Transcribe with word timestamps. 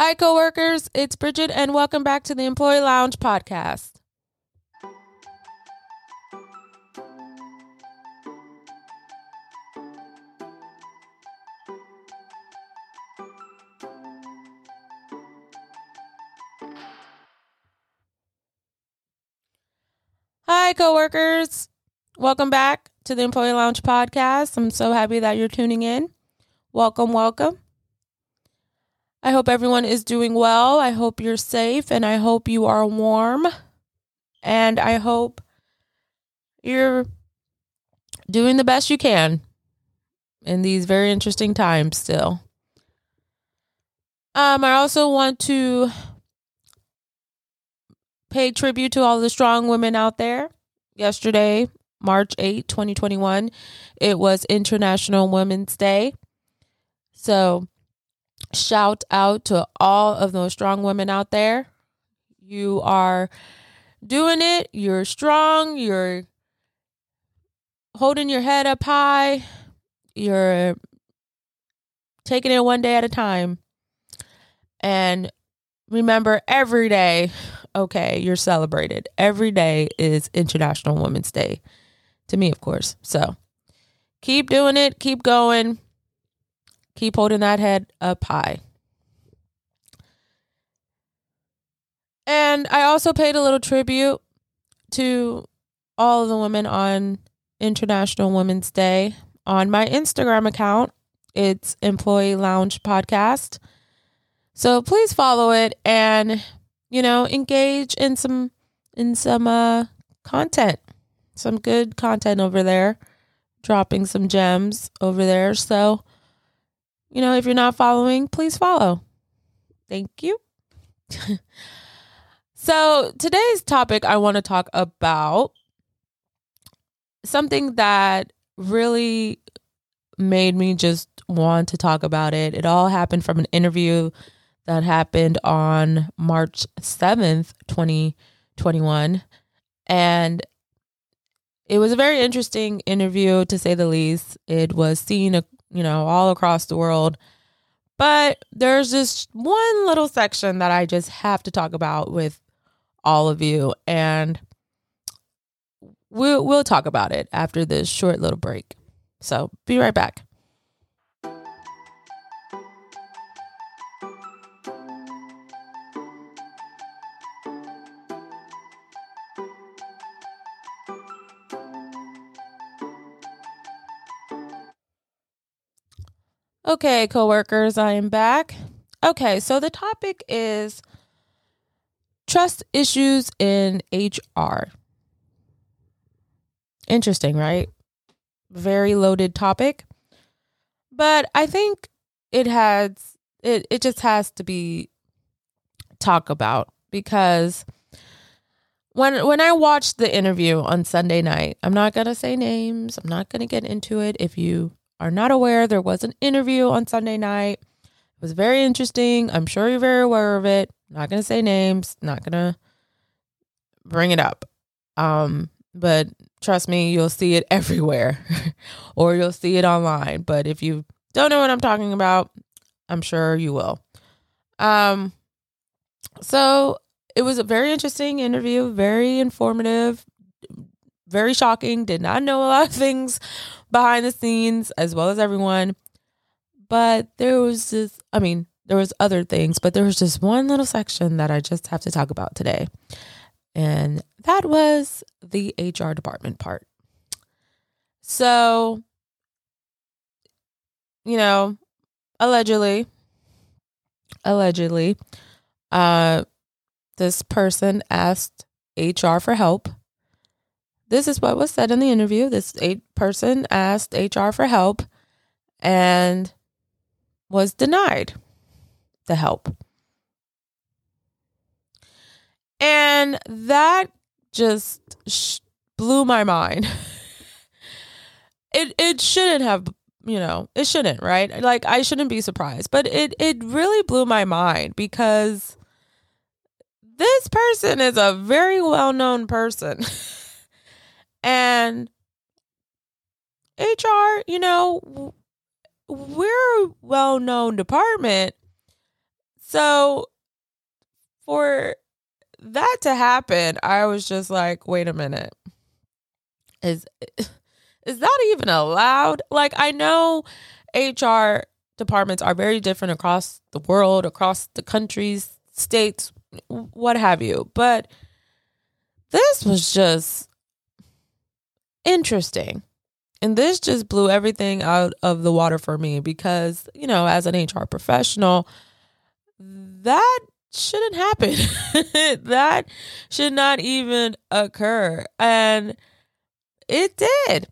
Hi, 0.00 0.14
coworkers. 0.14 0.88
It's 0.94 1.16
Bridgette, 1.16 1.50
and 1.52 1.74
welcome 1.74 2.04
back 2.04 2.22
to 2.22 2.34
the 2.36 2.44
Employee 2.44 2.78
Lounge 2.78 3.18
podcast. 3.18 3.94
Hi, 20.46 20.74
coworkers. 20.74 21.68
Welcome 22.16 22.50
back 22.50 22.92
to 23.02 23.16
the 23.16 23.22
Employee 23.22 23.52
Lounge 23.52 23.82
podcast. 23.82 24.56
I'm 24.56 24.70
so 24.70 24.92
happy 24.92 25.18
that 25.18 25.36
you're 25.36 25.48
tuning 25.48 25.82
in. 25.82 26.10
Welcome, 26.72 27.12
welcome. 27.12 27.58
I 29.22 29.32
hope 29.32 29.48
everyone 29.48 29.84
is 29.84 30.04
doing 30.04 30.34
well. 30.34 30.78
I 30.78 30.90
hope 30.90 31.20
you're 31.20 31.36
safe 31.36 31.90
and 31.90 32.06
I 32.06 32.16
hope 32.16 32.48
you 32.48 32.66
are 32.66 32.86
warm. 32.86 33.46
And 34.42 34.78
I 34.78 34.98
hope 34.98 35.40
you're 36.62 37.06
doing 38.30 38.56
the 38.56 38.64
best 38.64 38.90
you 38.90 38.98
can 38.98 39.40
in 40.42 40.62
these 40.62 40.84
very 40.84 41.10
interesting 41.10 41.52
times 41.52 41.98
still. 41.98 42.40
Um, 44.34 44.62
I 44.62 44.74
also 44.74 45.08
want 45.08 45.40
to 45.40 45.90
pay 48.30 48.52
tribute 48.52 48.92
to 48.92 49.02
all 49.02 49.20
the 49.20 49.30
strong 49.30 49.66
women 49.66 49.96
out 49.96 50.18
there. 50.18 50.50
Yesterday, 50.94 51.68
March 52.00 52.34
8, 52.38 52.68
2021, 52.68 53.50
it 54.00 54.18
was 54.18 54.44
International 54.44 55.28
Women's 55.28 55.76
Day. 55.76 56.12
So, 57.12 57.66
shout 58.54 59.04
out 59.10 59.44
to 59.46 59.66
all 59.78 60.14
of 60.14 60.32
those 60.32 60.52
strong 60.52 60.82
women 60.82 61.10
out 61.10 61.30
there. 61.30 61.66
You 62.40 62.80
are 62.82 63.28
doing 64.04 64.38
it. 64.40 64.68
You're 64.72 65.04
strong. 65.04 65.76
You're 65.76 66.24
holding 67.96 68.28
your 68.28 68.40
head 68.40 68.66
up 68.66 68.82
high. 68.82 69.44
You're 70.14 70.76
taking 72.24 72.52
it 72.52 72.64
one 72.64 72.80
day 72.80 72.94
at 72.96 73.04
a 73.04 73.08
time. 73.08 73.58
And 74.80 75.30
remember 75.90 76.40
every 76.46 76.88
day, 76.88 77.32
okay, 77.74 78.18
you're 78.18 78.36
celebrated. 78.36 79.08
Every 79.18 79.50
day 79.50 79.88
is 79.98 80.30
International 80.32 80.96
Women's 80.96 81.32
Day. 81.32 81.60
To 82.28 82.36
me, 82.36 82.50
of 82.52 82.60
course. 82.60 82.96
So 83.02 83.36
keep 84.20 84.50
doing 84.50 84.76
it. 84.76 84.98
Keep 85.00 85.22
going 85.22 85.78
Keep 86.98 87.14
holding 87.14 87.38
that 87.38 87.60
head 87.60 87.86
up 88.00 88.24
high. 88.24 88.58
And 92.26 92.66
I 92.72 92.82
also 92.82 93.12
paid 93.12 93.36
a 93.36 93.40
little 93.40 93.60
tribute 93.60 94.20
to 94.94 95.44
all 95.96 96.24
of 96.24 96.28
the 96.28 96.36
women 96.36 96.66
on 96.66 97.20
International 97.60 98.32
Women's 98.32 98.72
Day 98.72 99.14
on 99.46 99.70
my 99.70 99.86
Instagram 99.86 100.48
account. 100.48 100.90
It's 101.36 101.76
Employee 101.82 102.34
Lounge 102.34 102.82
Podcast. 102.82 103.60
So 104.54 104.82
please 104.82 105.12
follow 105.12 105.52
it 105.52 105.78
and 105.84 106.42
you 106.90 107.00
know, 107.00 107.28
engage 107.28 107.94
in 107.94 108.16
some 108.16 108.50
in 108.94 109.14
some 109.14 109.46
uh 109.46 109.84
content. 110.24 110.80
Some 111.36 111.60
good 111.60 111.96
content 111.96 112.40
over 112.40 112.64
there. 112.64 112.98
Dropping 113.62 114.04
some 114.04 114.26
gems 114.26 114.90
over 115.00 115.24
there. 115.24 115.54
So 115.54 116.02
you 117.10 117.20
know, 117.20 117.34
if 117.34 117.44
you're 117.44 117.54
not 117.54 117.76
following, 117.76 118.28
please 118.28 118.58
follow. 118.58 119.02
Thank 119.88 120.10
you. 120.22 120.38
so, 122.54 123.12
today's 123.18 123.62
topic, 123.62 124.04
I 124.04 124.18
want 124.18 124.36
to 124.36 124.42
talk 124.42 124.68
about 124.72 125.52
something 127.24 127.74
that 127.76 128.32
really 128.56 129.40
made 130.18 130.54
me 130.54 130.74
just 130.74 131.08
want 131.28 131.68
to 131.68 131.76
talk 131.76 132.02
about 132.02 132.34
it. 132.34 132.54
It 132.54 132.66
all 132.66 132.88
happened 132.88 133.24
from 133.24 133.38
an 133.38 133.46
interview 133.52 134.10
that 134.66 134.82
happened 134.82 135.38
on 135.44 136.08
March 136.18 136.66
7th, 136.80 137.52
2021. 137.68 139.22
And 139.86 140.46
it 141.66 141.78
was 141.78 141.92
a 141.92 141.96
very 141.96 142.20
interesting 142.20 142.80
interview 142.80 143.44
to 143.46 143.58
say 143.58 143.74
the 143.74 143.86
least. 143.86 144.36
It 144.46 144.74
was 144.74 144.98
seen 144.98 145.42
you 145.72 145.82
know, 145.82 146.06
all 146.06 146.30
across 146.30 146.66
the 146.66 146.76
world. 146.76 147.16
But 147.98 148.44
there's 148.52 148.90
this 148.90 149.26
one 149.32 149.86
little 149.86 150.08
section 150.08 150.58
that 150.60 150.70
I 150.70 150.86
just 150.86 151.08
have 151.08 151.42
to 151.44 151.50
talk 151.50 151.72
about 151.72 152.12
with 152.12 152.40
all 153.04 153.28
of 153.28 153.40
you 153.42 153.74
and 153.86 154.38
we'll 156.10 156.44
we'll 156.44 156.64
talk 156.64 156.86
about 156.86 157.12
it 157.12 157.28
after 157.32 157.64
this 157.64 157.88
short 157.88 158.20
little 158.20 158.38
break. 158.38 158.74
So, 159.20 159.50
be 159.66 159.78
right 159.78 159.94
back. 159.94 160.27
Okay, 176.68 177.06
coworkers, 177.06 177.78
I 177.78 177.92
am 177.92 178.10
back. 178.10 178.54
Okay, 179.02 179.40
so 179.40 179.58
the 179.58 179.70
topic 179.70 180.22
is 180.28 180.82
trust 182.26 182.62
issues 182.74 183.30
in 183.38 183.80
HR. 183.90 184.68
Interesting, 186.86 187.38
right? 187.38 187.70
Very 188.50 188.94
loaded 188.94 189.34
topic. 189.34 189.86
But 190.92 191.30
I 191.34 191.46
think 191.46 191.88
it 192.32 192.46
has 192.46 193.16
it 193.42 193.66
it 193.70 193.80
just 193.80 194.00
has 194.00 194.30
to 194.32 194.44
be 194.44 194.90
talked 195.98 196.28
about 196.28 196.68
because 196.90 197.64
when 198.92 199.26
when 199.26 199.40
I 199.40 199.52
watched 199.52 199.96
the 199.96 200.14
interview 200.14 200.60
on 200.60 200.84
Sunday 200.84 201.22
night, 201.22 201.56
I'm 201.62 201.72
not 201.72 201.94
going 201.94 202.08
to 202.08 202.14
say 202.14 202.36
names. 202.36 202.98
I'm 202.98 203.08
not 203.08 203.30
going 203.30 203.40
to 203.40 203.46
get 203.46 203.64
into 203.64 204.00
it 204.00 204.18
if 204.20 204.36
you 204.36 204.72
are 205.00 205.10
not 205.10 205.30
aware, 205.30 205.66
there 205.66 205.80
was 205.80 206.04
an 206.04 206.14
interview 206.20 206.68
on 206.68 206.86
Sunday 206.86 207.16
night. 207.16 207.60
It 207.82 208.22
was 208.22 208.32
very 208.32 208.62
interesting. 208.64 209.30
I'm 209.30 209.46
sure 209.46 209.68
you're 209.68 209.78
very 209.78 210.02
aware 210.02 210.36
of 210.36 210.44
it. 210.44 210.70
not 210.90 211.08
going 211.08 211.20
to 211.20 211.26
say 211.26 211.40
names, 211.40 211.96
not 212.02 212.24
going 212.24 212.32
to 212.32 212.58
bring 213.84 214.10
it 214.10 214.18
up. 214.18 214.44
Um, 214.96 215.50
but 215.74 216.08
trust 216.40 216.68
me, 216.68 216.92
you'll 216.92 217.10
see 217.10 217.34
it 217.34 217.46
everywhere 217.50 218.18
or 218.96 219.14
you'll 219.14 219.32
see 219.32 219.56
it 219.56 219.64
online. 219.64 220.22
But 220.22 220.46
if 220.46 220.62
you 220.62 220.84
don't 221.12 221.30
know 221.30 221.40
what 221.40 221.50
I'm 221.50 221.60
talking 221.60 221.92
about, 221.92 222.30
I'm 222.88 223.02
sure 223.02 223.36
you 223.36 223.52
will. 223.52 223.80
Um, 224.58 225.12
so 226.20 226.78
it 227.14 227.22
was 227.22 227.38
a 227.38 227.44
very 227.44 227.72
interesting 227.72 228.18
interview, 228.18 228.72
very 228.72 229.18
informative, 229.20 230.04
very 231.06 231.34
shocking. 231.34 231.84
Did 231.84 232.02
not 232.02 232.22
know 232.22 232.40
a 232.40 232.48
lot 232.48 232.68
of 232.68 232.72
things 232.74 233.20
behind 233.70 234.04
the 234.04 234.12
scenes 234.12 234.70
as 234.72 234.94
well 234.94 235.10
as 235.10 235.18
everyone. 235.18 235.76
But 236.68 237.08
there 237.18 237.40
was 237.40 237.70
this, 237.70 237.98
I 238.12 238.18
mean, 238.18 238.46
there 238.66 238.76
was 238.76 238.92
other 239.00 239.24
things, 239.24 239.58
but 239.58 239.72
there 239.74 239.84
was 239.84 239.98
just 239.98 240.20
one 240.20 240.48
little 240.48 240.66
section 240.66 241.16
that 241.16 241.30
I 241.30 241.40
just 241.40 241.68
have 241.68 241.80
to 241.80 241.90
talk 241.90 242.10
about 242.10 242.34
today. 242.34 242.68
And 243.54 244.02
that 244.24 244.44
was 244.44 245.02
the 245.22 245.54
HR 245.58 245.92
department 245.92 246.38
part. 246.38 246.66
So, 248.02 248.82
you 251.04 251.16
know, 251.16 251.56
allegedly, 252.20 252.86
allegedly, 254.24 254.96
uh, 255.72 256.24
this 256.98 257.22
person 257.22 257.82
asked 257.90 258.44
HR 258.76 259.18
for 259.18 259.34
help 259.34 259.68
this 260.88 261.08
is 261.08 261.20
what 261.20 261.36
was 261.36 261.50
said 261.50 261.70
in 261.70 261.78
the 261.78 261.90
interview. 261.90 262.28
This 262.28 262.52
eight 262.60 262.82
person 262.94 263.46
asked 263.50 263.94
HR 263.94 264.30
for 264.30 264.46
help 264.46 264.82
and 265.60 266.32
was 267.28 267.52
denied 267.54 268.14
the 269.06 269.16
help. 269.16 269.54
And 272.60 273.18
that 273.28 273.86
just 274.32 274.80
sh- 275.06 275.40
blew 275.76 276.04
my 276.04 276.24
mind. 276.24 276.66
it 278.54 278.74
it 278.78 279.00
shouldn't 279.00 279.42
have, 279.42 279.68
you 280.04 280.18
know, 280.18 280.48
it 280.54 280.66
shouldn't, 280.66 281.02
right? 281.02 281.40
Like 281.42 281.64
I 281.66 281.82
shouldn't 281.82 282.08
be 282.10 282.20
surprised, 282.20 282.70
but 282.70 282.86
it 282.86 283.14
it 283.18 283.42
really 283.44 283.82
blew 283.84 284.06
my 284.06 284.24
mind 284.24 284.74
because 284.74 285.56
this 286.82 287.28
person 287.28 287.80
is 287.80 287.96
a 287.96 288.12
very 288.12 288.60
well-known 288.60 289.26
person. 289.28 289.84
And 291.28 291.90
HR, 293.60 294.22
you 294.26 294.38
know, 294.38 295.12
we're 295.86 296.64
a 296.64 296.70
well 296.80 297.20
known 297.20 297.54
department. 297.54 298.34
So 299.42 300.06
for 301.26 301.76
that 302.38 302.76
to 302.80 302.94
happen, 302.94 303.58
I 303.62 303.84
was 303.84 304.08
just 304.08 304.30
like, 304.30 304.66
wait 304.66 304.88
a 304.88 304.94
minute. 304.94 305.34
Is 306.62 306.86
is 307.86 307.98
that 307.98 308.18
even 308.28 308.48
allowed? 308.48 309.20
Like 309.30 309.52
I 309.58 309.70
know 309.72 310.24
HR 310.74 311.42
departments 311.76 312.22
are 312.22 312.34
very 312.34 312.58
different 312.58 312.92
across 312.92 313.42
the 313.52 313.60
world, 313.60 314.06
across 314.06 314.48
the 314.54 314.62
countries, 314.62 315.38
states, 315.52 316.10
what 316.46 316.96
have 316.96 317.20
you. 317.20 317.50
But 317.52 317.90
this 319.10 319.44
was 319.44 319.74
just 319.74 320.27
interesting. 321.84 322.62
And 323.20 323.36
this 323.36 323.58
just 323.58 323.88
blew 323.88 324.08
everything 324.08 324.62
out 324.62 324.92
of 325.02 325.22
the 325.22 325.32
water 325.32 325.58
for 325.58 325.76
me 325.76 326.00
because, 326.00 326.68
you 326.74 326.86
know, 326.86 327.06
as 327.06 327.26
an 327.26 327.34
HR 327.34 327.66
professional, 327.66 328.46
that 329.40 330.18
shouldn't 330.52 330.94
happen. 330.94 331.34
that 332.24 332.68
should 333.10 333.32
not 333.32 333.60
even 333.60 334.16
occur. 334.30 335.04
And 335.18 335.76
it 336.68 336.96
did. 336.96 337.48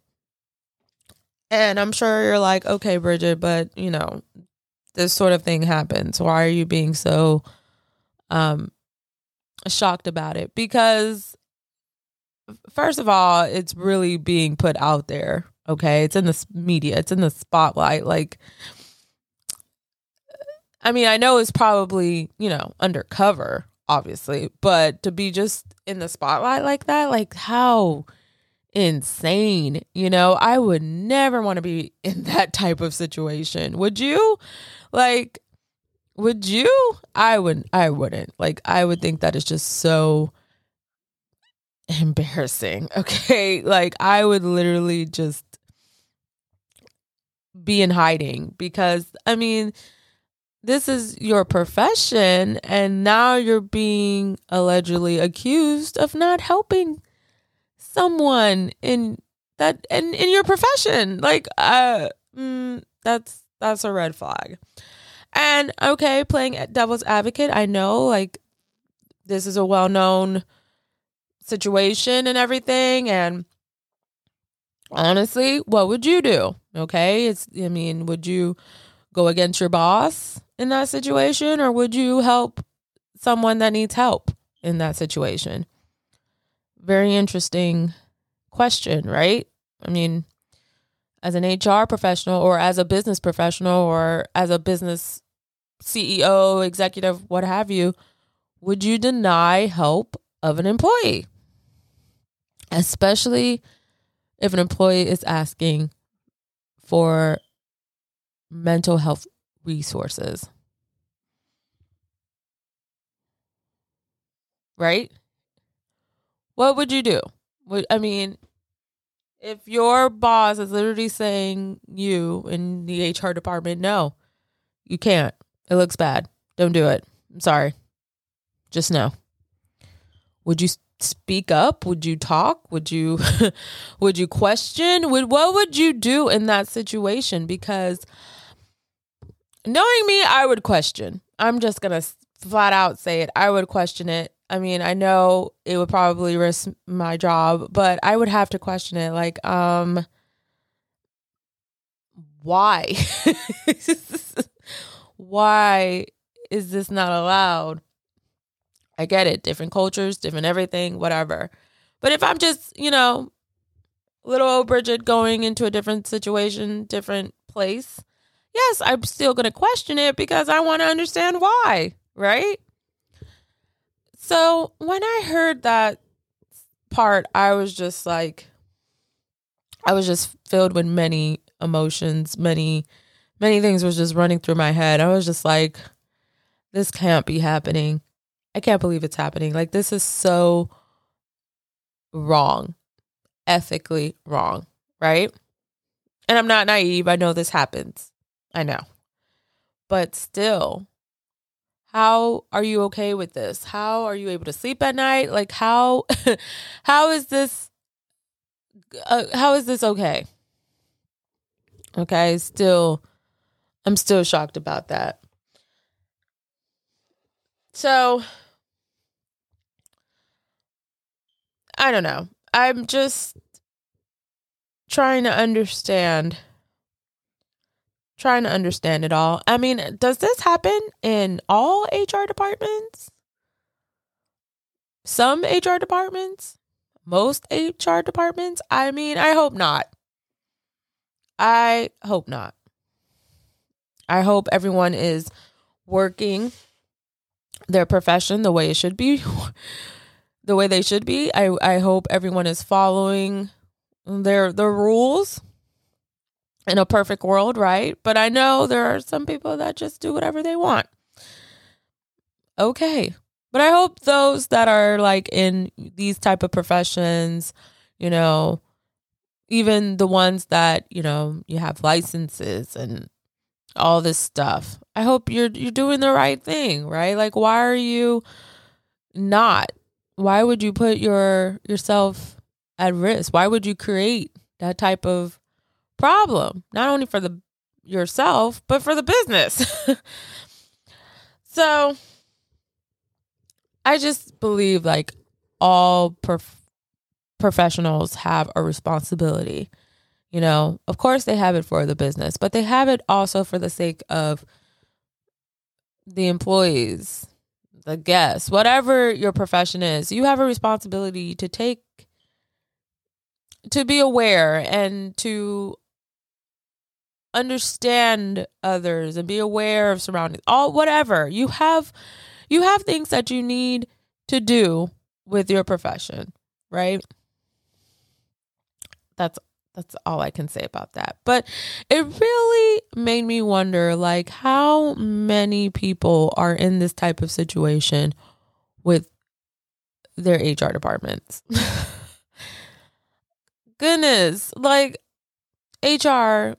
And 1.51 1.79
I'm 1.79 1.93
sure 1.93 2.25
you're 2.25 2.39
like, 2.39 2.67
okay, 2.67 2.99
Bridgette, 2.99 3.41
but 3.41 3.77
you 3.77 3.91
know, 3.91 4.23
this 4.95 5.13
sort 5.13 5.33
of 5.33 5.43
thing 5.43 5.63
happens. 5.63 6.21
Why 6.21 6.45
are 6.45 6.51
you 6.51 6.67
being 6.67 6.95
so 6.95 7.43
um 8.31 8.73
shocked 9.69 10.07
about 10.07 10.37
it? 10.37 10.55
Because 10.55 11.37
first 12.71 12.99
of 12.99 13.09
all, 13.09 13.45
it's 13.45 13.75
really 13.75 14.17
being 14.17 14.57
put 14.57 14.77
out 14.77 15.09
there. 15.09 15.47
Okay. 15.69 16.05
It's 16.05 16.17
in 16.17 16.27
the 16.27 16.47
media, 16.53 16.99
it's 16.99 17.13
in 17.13 17.21
the 17.21 17.31
spotlight. 17.31 18.07
Like 18.07 18.39
I 20.83 20.93
mean, 20.93 21.09
I 21.09 21.17
know 21.17 21.39
it's 21.39 21.51
probably, 21.51 22.31
you 22.39 22.49
know, 22.49 22.73
undercover, 22.79 23.67
obviously, 23.89 24.51
but 24.61 25.03
to 25.03 25.11
be 25.11 25.33
just 25.33 25.67
in 25.85 25.99
the 25.99 26.09
spotlight 26.09 26.63
like 26.63 26.87
that, 26.87 27.11
like 27.11 27.35
how 27.35 28.07
insane, 28.73 29.81
you 29.95 30.09
know? 30.09 30.35
I 30.35 30.59
would 30.59 30.83
never 30.83 31.43
want 31.43 31.57
to 31.57 31.63
be 31.63 31.93
in 32.05 32.25
that 32.25 32.53
type 32.53 32.81
of 32.81 32.95
situation. 32.95 33.79
Would 33.79 33.99
you? 33.99 34.39
Like 34.93 35.41
would 36.17 36.47
you? 36.47 36.95
I 37.15 37.39
would 37.39 37.65
I 37.73 37.91
wouldn't. 37.91 38.33
Like 38.39 38.61
I 38.65 38.85
would 38.85 39.01
think 39.01 39.21
that 39.21 39.37
is 39.37 39.45
just 39.45 39.67
so 39.67 40.33
embarrassing. 41.89 42.89
Okay? 42.97 43.63
Like 43.63 43.95
I 44.01 44.25
would 44.25 44.45
literally 44.45 45.05
just 45.05 45.45
be 47.63 47.83
in 47.83 47.91
hiding 47.91 48.55
because 48.59 49.07
I 49.25 49.37
mean 49.37 49.73
this 50.63 50.89
is 50.89 51.19
your 51.21 51.45
profession 51.45 52.59
and 52.59 53.05
now 53.05 53.37
you're 53.37 53.61
being 53.61 54.39
allegedly 54.49 55.19
accused 55.19 55.97
of 55.97 56.15
not 56.15 56.41
helping 56.41 57.01
someone 57.79 58.73
in 58.83 59.19
that 59.59 59.87
in, 59.91 60.13
in 60.13 60.31
your 60.31 60.45
profession 60.45 61.19
like 61.21 61.47
uh 61.57 62.09
mm, 62.37 62.83
that's 63.03 63.43
that's 63.61 63.85
a 63.85 63.93
red 63.93 64.15
flag 64.15 64.59
and 65.33 65.73
okay 65.81 66.25
playing 66.25 66.59
devil's 66.73 67.03
advocate 67.05 67.51
i 67.53 67.65
know 67.65 68.05
like 68.05 68.39
this 69.25 69.47
is 69.47 69.57
a 69.57 69.65
well-known 69.65 70.43
situation 71.47 72.27
and 72.27 72.37
everything 72.37 73.09
and 73.09 73.45
honestly 74.91 75.59
what 75.59 75.89
would 75.89 76.05
you 76.05 76.21
do 76.23 76.55
okay 76.75 77.27
it's 77.27 77.47
i 77.63 77.69
mean 77.69 78.07
would 78.07 78.27
you 78.27 78.57
go 79.13 79.29
against 79.29 79.61
your 79.61 79.69
boss 79.69 80.41
in 80.59 80.69
that 80.69 80.89
situation 80.89 81.61
or 81.61 81.73
would 81.73 81.95
you 81.95 82.21
help 82.21 82.65
someone 83.19 83.59
that 83.59 83.73
needs 83.73 83.95
help 83.95 84.31
in 84.63 84.79
that 84.79 84.97
situation? 84.97 85.67
Very 86.79 87.15
interesting 87.15 87.95
question, 88.51 89.09
right? 89.09 89.47
I 89.83 89.91
mean, 89.91 90.25
as 91.23 91.35
an 91.35 91.45
HR 91.45 91.87
professional 91.87 92.41
or 92.41 92.59
as 92.59 92.79
a 92.79 92.85
business 92.85 93.19
professional 93.19 93.83
or 93.83 94.27
as 94.35 94.51
a 94.51 94.59
business 94.59 95.23
CEO, 95.83 96.65
executive, 96.67 97.29
what 97.29 97.45
have 97.45 97.71
you, 97.71 97.95
would 98.61 98.85
you 98.85 98.99
deny 98.99 99.67
help 99.67 100.21
of 100.43 100.59
an 100.59 100.67
employee? 100.67 101.27
Especially 102.71 103.63
if 104.39 104.53
an 104.53 104.59
employee 104.59 105.09
is 105.09 105.23
asking 105.25 105.91
for 106.85 107.39
mental 108.51 108.99
health 108.99 109.27
resources. 109.65 110.49
Right? 114.79 115.11
What 116.55 116.77
would 116.77 116.93
you 116.93 117.03
do? 117.03 117.21
I 117.91 117.99
mean 117.99 118.39
if 119.41 119.61
your 119.67 120.11
boss 120.11 120.59
is 120.59 120.71
literally 120.71 121.09
saying 121.09 121.81
you 121.87 122.47
in 122.51 122.87
the 122.87 123.11
HR 123.11 123.33
department, 123.33 123.81
no, 123.81 124.15
you 124.85 124.99
can't. 124.99 125.35
It 125.71 125.77
looks 125.77 125.97
bad. 125.97 126.29
Don't 126.57 126.73
do 126.73 126.89
it. 126.89 127.05
I'm 127.33 127.41
sorry. 127.41 127.75
Just 128.71 128.91
no. 128.91 129.13
Would 130.45 130.61
you 130.61 130.69
speak 131.01 131.51
up? 131.51 131.85
Would 131.87 132.05
you 132.05 132.17
talk? 132.17 132.71
Would 132.71 132.91
you 132.91 133.19
would 134.01 134.19
you 134.19 134.27
question? 134.27 135.11
Would 135.11 135.31
what 135.31 135.55
would 135.55 135.77
you 135.77 135.93
do 135.93 136.29
in 136.29 136.47
that 136.47 136.69
situation? 136.69 137.47
Because 137.47 138.01
knowing 139.67 140.07
me, 140.07 140.23
I 140.25 140.47
would 140.47 140.63
question. 140.63 141.21
I'm 141.39 141.61
just 141.61 141.81
gonna 141.81 142.03
flat 142.41 142.73
out 142.73 142.99
say 142.99 143.23
it. 143.23 143.31
I 143.37 143.51
would 143.51 143.69
question 143.69 144.09
it. 144.09 144.33
I 144.49 144.59
mean, 144.59 144.81
I 144.81 144.95
know 144.95 145.51
it 145.65 145.77
would 145.77 145.89
probably 145.89 146.37
risk 146.37 146.69
my 146.87 147.17
job, 147.17 147.69
but 147.73 147.99
I 148.03 148.17
would 148.17 148.29
have 148.29 148.49
to 148.51 148.59
question 148.61 148.97
it. 148.97 149.11
Like, 149.11 149.45
um, 149.45 150.07
why? 152.43 152.95
why 155.17 156.07
is 156.51 156.71
this 156.71 156.91
not 156.91 157.11
allowed? 157.11 157.81
I 158.99 159.07
get 159.07 159.27
it. 159.27 159.43
Different 159.43 159.73
cultures, 159.73 160.19
different 160.19 160.47
everything, 160.47 160.99
whatever. 160.99 161.51
But 162.01 162.13
if 162.13 162.23
I'm 162.23 162.39
just, 162.39 162.79
you 162.79 162.91
know, 162.91 163.33
little 164.25 164.49
old 164.49 164.69
Bridgette 164.69 165.05
going 165.05 165.45
into 165.45 165.65
a 165.65 165.71
different 165.71 166.07
situation, 166.07 166.85
different 166.85 167.35
place, 167.49 168.03
yes, 168.55 168.83
I'm 168.85 169.03
still 169.05 169.35
going 169.35 169.45
to 169.45 169.51
question 169.51 169.99
it 169.99 170.17
because 170.17 170.49
I 170.49 170.61
want 170.61 170.83
to 170.83 170.87
understand 170.87 171.41
why, 171.41 171.95
right? 172.15 172.59
So 174.19 174.73
when 174.79 175.03
I 175.05 175.23
heard 175.27 175.63
that 175.63 176.01
part, 176.91 177.27
I 177.35 177.53
was 177.53 177.75
just 177.75 178.07
like, 178.07 178.49
I 179.87 179.93
was 179.93 180.07
just 180.07 180.37
filled 180.49 180.75
with 180.75 180.87
many 180.87 181.41
emotions, 181.61 182.37
many, 182.37 182.87
many 183.39 183.61
things 183.61 183.85
was 183.85 183.97
just 183.97 184.15
running 184.15 184.41
through 184.41 184.57
my 184.57 184.73
head. 184.73 185.01
I 185.01 185.09
was 185.09 185.27
just 185.27 185.45
like, 185.45 185.79
this 186.73 186.91
can't 186.91 187.25
be 187.25 187.39
happening. 187.39 188.01
I 188.57 188.61
can't 188.61 188.81
believe 188.81 189.05
it's 189.05 189.17
happening. 189.17 189.53
Like, 189.53 189.73
this 189.73 189.93
is 189.93 190.03
so 190.03 190.71
wrong, 192.15 192.75
ethically 193.47 194.17
wrong, 194.25 194.67
right? 194.99 195.31
And 196.27 196.39
I'm 196.39 196.47
not 196.47 196.67
naive. 196.67 197.07
I 197.07 197.17
know 197.17 197.35
this 197.35 197.51
happens. 197.51 198.13
I 198.55 198.63
know. 198.63 198.81
But 199.91 200.15
still, 200.15 200.87
how 201.89 202.45
are 202.51 202.63
you 202.63 202.81
okay 202.85 203.13
with 203.13 203.35
this? 203.35 203.63
How 203.63 204.05
are 204.05 204.17
you 204.17 204.31
able 204.31 204.47
to 204.47 204.55
sleep 204.55 204.83
at 204.83 204.95
night? 204.95 205.31
Like 205.31 205.53
how 205.53 206.07
how 206.83 207.11
is 207.11 207.27
this 207.27 207.71
uh, 209.05 209.25
how 209.35 209.53
is 209.53 209.67
this 209.67 209.85
okay? 209.85 210.25
Okay, 211.97 212.39
still 212.39 213.03
I'm 213.85 213.97
still 213.97 214.25
shocked 214.25 214.57
about 214.57 214.89
that. 214.89 215.21
So 217.73 218.23
I 221.77 221.91
don't 221.91 222.03
know. 222.03 222.29
I'm 222.53 222.87
just 222.87 223.37
trying 224.91 225.25
to 225.25 225.33
understand 225.33 226.39
trying 228.19 228.45
to 228.45 228.51
understand 228.51 229.05
it 229.05 229.13
all. 229.13 229.43
I 229.47 229.59
mean, 229.59 229.97
does 229.99 230.19
this 230.19 230.41
happen 230.41 230.79
in 231.03 231.41
all 231.49 231.85
HR 231.93 232.25
departments? 232.27 233.11
Some 235.05 235.45
HR 235.45 235.79
departments? 235.79 236.59
Most 237.05 237.47
HR 237.51 238.01
departments? 238.01 238.63
I 238.71 238.91
mean, 238.91 239.19
I 239.19 239.33
hope 239.35 239.53
not. 239.53 239.87
I 241.39 241.91
hope 242.03 242.27
not. 242.27 242.55
I 244.09 244.23
hope 244.23 244.49
everyone 244.51 244.95
is 244.95 245.29
working 245.85 246.53
their 247.69 247.87
profession 247.87 248.43
the 248.43 248.53
way 248.53 248.71
it 248.71 248.77
should 248.77 248.97
be, 248.97 249.23
the 250.47 250.57
way 250.57 250.69
they 250.69 250.83
should 250.83 251.05
be. 251.05 251.33
I, 251.35 251.57
I 251.61 251.79
hope 251.81 252.07
everyone 252.11 252.47
is 252.47 252.63
following 252.63 253.51
their 254.07 254.53
the 254.53 254.69
rules 254.69 255.41
in 256.67 256.79
a 256.79 256.87
perfect 256.87 257.23
world, 257.25 257.57
right? 257.57 257.99
But 258.03 258.17
I 258.17 258.29
know 258.29 258.67
there 258.67 258.87
are 258.87 259.01
some 259.01 259.27
people 259.27 259.57
that 259.59 259.77
just 259.77 260.01
do 260.01 260.13
whatever 260.15 260.43
they 260.43 260.57
want. 260.57 260.87
okay. 262.59 263.15
But 263.53 263.61
I 263.63 263.71
hope 263.71 264.01
those 264.01 264.49
that 264.49 264.69
are 264.69 264.99
like 264.99 265.29
in 265.33 265.71
these 265.79 266.19
type 266.19 266.43
of 266.43 266.51
professions, 266.51 267.55
you 267.99 268.11
know, 268.11 268.61
even 269.49 269.97
the 269.97 270.07
ones 270.07 270.47
that, 270.47 270.87
you 270.91 271.03
know, 271.03 271.43
you 271.47 271.59
have 271.59 271.83
licenses 271.83 272.77
and 272.77 273.09
all 273.77 274.01
this 274.03 274.19
stuff. 274.19 274.79
I 274.95 275.03
hope 275.03 275.31
you're 275.31 275.51
you're 275.51 275.71
doing 275.71 276.01
the 276.01 276.13
right 276.13 276.43
thing, 276.43 276.87
right? 276.87 277.17
Like 277.17 277.37
why 277.37 277.61
are 277.61 277.75
you 277.77 278.23
not? 279.15 279.73
Why 280.17 280.43
would 280.43 280.63
you 280.63 280.73
put 280.73 280.99
your 280.99 281.61
yourself 281.69 282.37
at 282.79 282.95
risk? 282.95 283.33
Why 283.33 283.47
would 283.47 283.67
you 283.67 283.75
create 283.75 284.33
that 284.59 284.79
type 284.79 285.07
of 285.07 285.39
problem? 285.99 286.65
Not 286.73 286.89
only 286.89 287.07
for 287.07 287.21
the 287.21 287.41
yourself, 287.85 288.63
but 288.67 288.83
for 288.83 288.95
the 288.95 289.03
business. 289.03 289.87
so 291.49 291.97
I 293.85 293.99
just 293.99 294.41
believe 294.41 294.85
like 294.85 295.13
all 295.61 296.11
prof- 296.11 296.57
professionals 297.39 298.17
have 298.17 298.51
a 298.57 298.63
responsibility. 298.63 299.71
You 300.31 300.41
know, 300.41 300.81
of 300.89 300.99
course 300.99 301.25
they 301.25 301.37
have 301.37 301.55
it 301.55 301.65
for 301.65 301.87
the 301.87 301.95
business, 301.95 302.37
but 302.37 302.53
they 302.53 302.63
have 302.63 302.89
it 302.89 303.01
also 303.09 303.45
for 303.45 303.59
the 303.59 303.71
sake 303.71 304.03
of 304.09 304.45
the 306.07 306.29
employees, 306.29 307.27
the 307.87 307.97
guests, 307.97 308.51
whatever 308.51 309.11
your 309.11 309.33
profession 309.33 309.83
is. 309.83 310.13
You 310.13 310.25
have 310.25 310.41
a 310.41 310.45
responsibility 310.45 311.35
to 311.37 311.49
take 311.49 311.83
to 313.71 313.85
be 313.85 313.99
aware 313.99 314.65
and 314.69 315.17
to 315.17 315.77
understand 317.33 318.47
others 318.63 319.17
and 319.17 319.27
be 319.27 319.39
aware 319.39 319.93
of 319.93 320.01
surroundings 320.01 320.43
all 320.47 320.73
whatever 320.73 321.29
you 321.29 321.49
have 321.49 321.93
you 322.49 322.63
have 322.63 322.83
things 322.83 323.11
that 323.11 323.31
you 323.31 323.43
need 323.43 323.87
to 324.27 324.41
do 324.41 324.89
with 325.27 325.51
your 325.51 325.63
profession 325.63 326.33
right 326.71 327.05
that's 329.17 329.39
that's 329.77 329.95
all 330.07 330.21
I 330.21 330.31
can 330.31 330.49
say 330.49 330.63
about 330.63 330.95
that. 330.95 331.19
But 331.25 331.47
it 331.91 332.05
really 332.05 332.83
made 332.97 333.23
me 333.23 333.43
wonder 333.43 333.95
like 333.95 334.31
how 334.31 334.95
many 334.95 335.71
people 335.71 336.33
are 336.37 336.55
in 336.55 336.79
this 336.79 336.95
type 336.95 337.23
of 337.23 337.31
situation 337.31 338.15
with 338.83 339.09
their 340.17 340.39
HR 340.39 340.73
departments. 340.73 341.43
Goodness, 343.79 344.53
like 344.57 344.97
HR 345.83 346.55